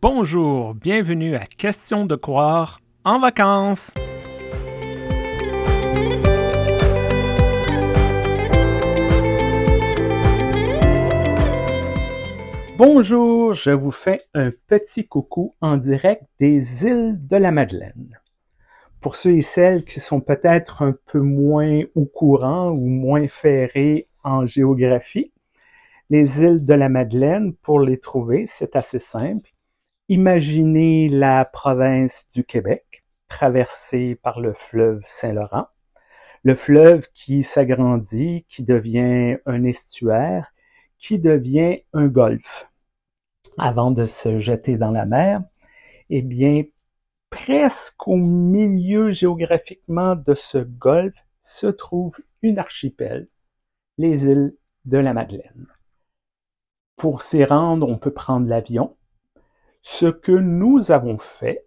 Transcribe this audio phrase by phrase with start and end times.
[0.00, 3.94] Bonjour, bienvenue à Question de croire en vacances.
[12.76, 18.20] Bonjour, je vous fais un petit coucou en direct des îles de la Madeleine.
[19.00, 24.06] Pour ceux et celles qui sont peut-être un peu moins au courant ou moins ferrés
[24.22, 25.32] en géographie,
[26.08, 29.50] les îles de la Madeleine, pour les trouver, c'est assez simple.
[30.10, 35.66] Imaginez la province du Québec, traversée par le fleuve Saint-Laurent.
[36.44, 40.54] Le fleuve qui s'agrandit, qui devient un estuaire,
[40.98, 42.70] qui devient un golfe.
[43.58, 45.42] Avant de se jeter dans la mer,
[46.08, 46.62] eh bien,
[47.28, 53.28] presque au milieu géographiquement de ce golfe se trouve une archipel,
[53.98, 55.66] les îles de la Madeleine.
[56.96, 58.96] Pour s'y rendre, on peut prendre l'avion,
[59.82, 61.66] ce que nous avons fait,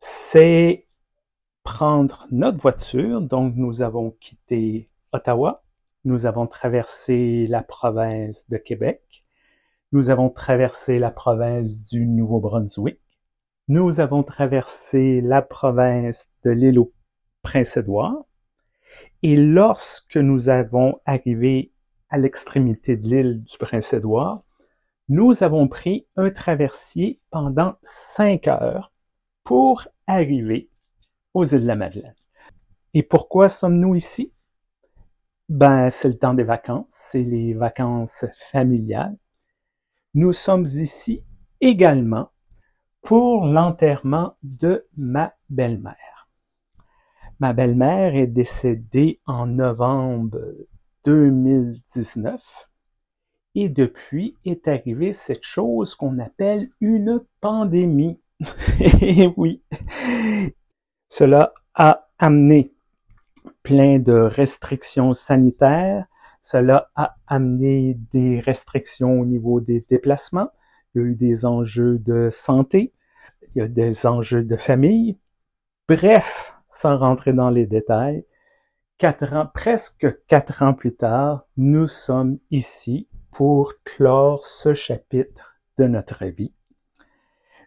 [0.00, 0.86] c'est
[1.62, 3.20] prendre notre voiture.
[3.20, 5.64] Donc, nous avons quitté Ottawa.
[6.04, 9.24] Nous avons traversé la province de Québec.
[9.92, 13.00] Nous avons traversé la province du Nouveau-Brunswick.
[13.68, 16.92] Nous avons traversé la province de l'île au
[17.42, 18.26] Prince-Édouard.
[19.22, 21.72] Et lorsque nous avons arrivé
[22.10, 24.43] à l'extrémité de l'île du Prince-Édouard,
[25.08, 28.92] nous avons pris un traversier pendant cinq heures
[29.42, 30.70] pour arriver
[31.34, 32.14] aux îles de la Madeleine.
[32.94, 34.32] Et pourquoi sommes-nous ici?
[35.48, 39.16] Ben, c'est le temps des vacances, c'est les vacances familiales.
[40.14, 41.22] Nous sommes ici
[41.60, 42.30] également
[43.02, 46.28] pour l'enterrement de ma belle-mère.
[47.40, 50.40] Ma belle-mère est décédée en novembre
[51.04, 52.70] 2019
[53.54, 58.20] et depuis est arrivée cette chose qu'on appelle une pandémie.
[59.00, 59.62] Et oui,
[61.08, 62.74] cela a amené
[63.62, 66.06] plein de restrictions sanitaires,
[66.40, 70.50] cela a amené des restrictions au niveau des déplacements,
[70.94, 72.92] il y a eu des enjeux de santé,
[73.54, 75.18] il y a des enjeux de famille.
[75.88, 78.26] Bref, sans rentrer dans les détails,
[78.98, 85.86] quatre ans, presque quatre ans plus tard, nous sommes ici pour clore ce chapitre de
[85.86, 86.54] notre vie.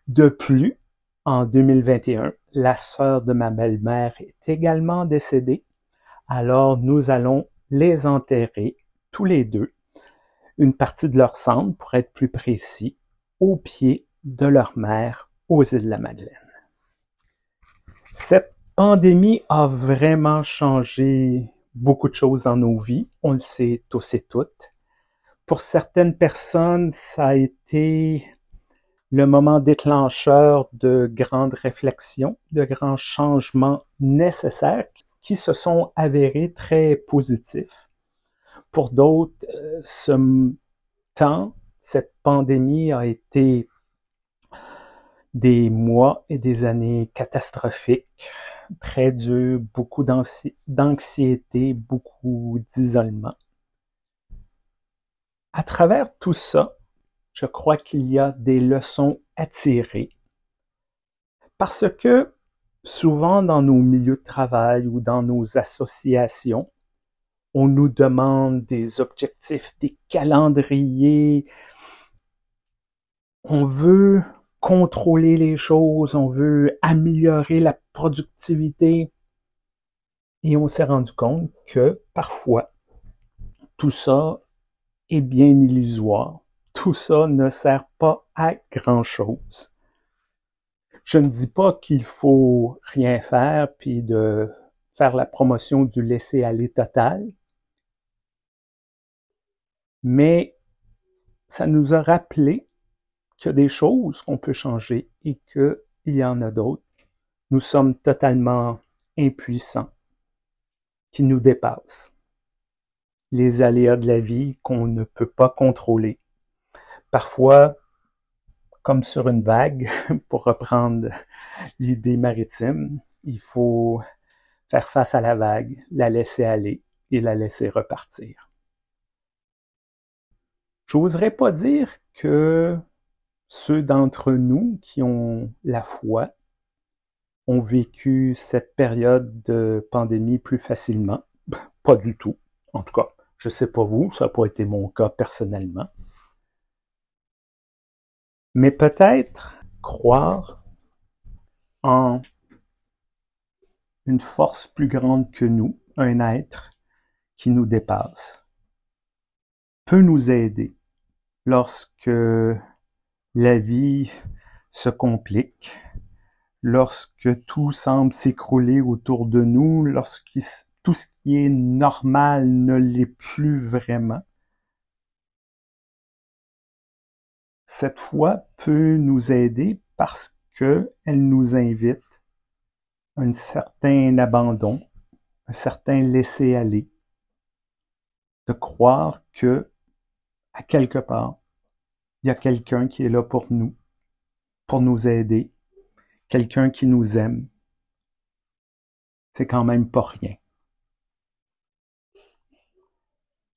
[0.07, 0.79] De plus,
[1.25, 5.65] en 2021, la sœur de ma belle-mère est également décédée,
[6.29, 8.77] alors nous allons les enterrer
[9.11, 9.73] tous les deux,
[10.57, 12.97] une partie de leur cendre, pour être plus précis,
[13.41, 16.31] au pied de leur mère aux îles de la Madeleine.
[18.05, 24.13] Cette pandémie a vraiment changé beaucoup de choses dans nos vies, on le sait tous
[24.13, 24.71] et toutes.
[25.47, 28.27] Pour certaines personnes, ça a été
[29.11, 34.87] le moment déclencheur de grandes réflexions, de grands changements nécessaires
[35.21, 37.89] qui se sont avérés très positifs.
[38.73, 40.51] Pour d'autres, euh, ce
[41.15, 43.69] temps, cette pandémie a été
[45.33, 48.29] des mois et des années catastrophiques,
[48.81, 53.35] très durs, beaucoup d'anxiété, beaucoup d'isolement.
[55.57, 56.77] À travers tout ça,
[57.33, 60.11] je crois qu'il y a des leçons à tirer.
[61.57, 62.31] Parce que
[62.83, 66.71] souvent dans nos milieux de travail ou dans nos associations,
[67.55, 71.49] on nous demande des objectifs, des calendriers.
[73.43, 74.21] On veut
[74.59, 79.11] contrôler les choses, on veut améliorer la productivité.
[80.43, 82.75] Et on s'est rendu compte que parfois,
[83.75, 84.39] tout ça
[85.09, 86.41] est bien illusoire.
[86.73, 89.73] Tout ça ne sert pas à grand-chose.
[91.03, 94.51] Je ne dis pas qu'il faut rien faire puis de
[94.97, 97.31] faire la promotion du laisser-aller total,
[100.03, 100.57] mais
[101.47, 102.67] ça nous a rappelé
[103.37, 106.83] qu'il y a des choses qu'on peut changer et qu'il y en a d'autres.
[107.51, 108.79] Nous sommes totalement
[109.17, 109.89] impuissants,
[111.11, 112.13] qui nous dépassent
[113.31, 116.19] les aléas de la vie qu'on ne peut pas contrôler.
[117.11, 117.75] Parfois,
[118.83, 119.89] comme sur une vague,
[120.29, 121.09] pour reprendre
[121.79, 124.01] l'idée maritime, il faut
[124.69, 126.81] faire face à la vague, la laisser aller
[127.11, 128.49] et la laisser repartir.
[130.85, 132.77] J'oserais pas dire que
[133.49, 136.31] ceux d'entre nous qui ont la foi
[137.47, 141.23] ont vécu cette période de pandémie plus facilement.
[141.83, 142.37] Pas du tout,
[142.73, 143.16] en tout cas.
[143.37, 145.87] Je sais pas vous, ça n'a pas été mon cas personnellement.
[148.53, 150.63] Mais peut-être croire
[151.83, 152.21] en
[154.05, 156.71] une force plus grande que nous, un être
[157.37, 158.47] qui nous dépasse,
[159.85, 160.75] peut nous aider
[161.45, 162.09] lorsque
[163.35, 164.11] la vie
[164.71, 165.77] se complique,
[166.61, 170.39] lorsque tout semble s'écrouler autour de nous, lorsque
[170.87, 174.21] tout ce qui est normal ne l'est plus vraiment.
[177.65, 182.21] Cette foi peut nous aider parce qu'elle nous invite
[183.17, 184.79] à un certain abandon,
[185.47, 186.89] un certain laisser-aller,
[188.45, 189.69] de croire que,
[190.53, 191.35] à quelque part,
[192.23, 193.75] il y a quelqu'un qui est là pour nous,
[194.67, 195.51] pour nous aider,
[196.29, 197.49] quelqu'un qui nous aime.
[199.33, 200.37] C'est quand même pas rien.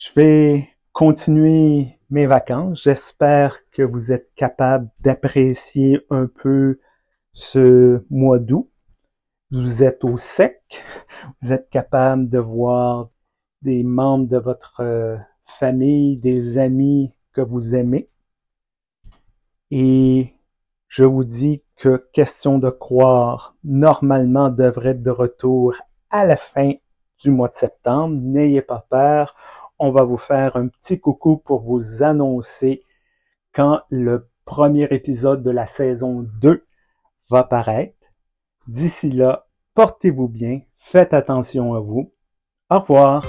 [0.01, 2.85] Je vais continuer mes vacances.
[2.85, 6.81] J'espère que vous êtes capable d'apprécier un peu
[7.35, 8.71] ce mois d'août.
[9.51, 10.83] Vous êtes au sec.
[11.43, 13.11] Vous êtes capable de voir
[13.61, 18.09] des membres de votre euh, famille, des amis que vous aimez.
[19.71, 20.33] Et
[20.89, 25.75] je vous dis que Question de croire, normalement, devrait être de retour
[26.09, 26.73] à la fin
[27.23, 28.17] du mois de septembre.
[28.19, 29.37] N'ayez pas peur.
[29.83, 32.85] On va vous faire un petit coucou pour vous annoncer
[33.55, 36.67] quand le premier épisode de la saison 2
[37.31, 38.13] va paraître.
[38.67, 42.13] D'ici là, portez-vous bien, faites attention à vous.
[42.69, 43.25] Au revoir.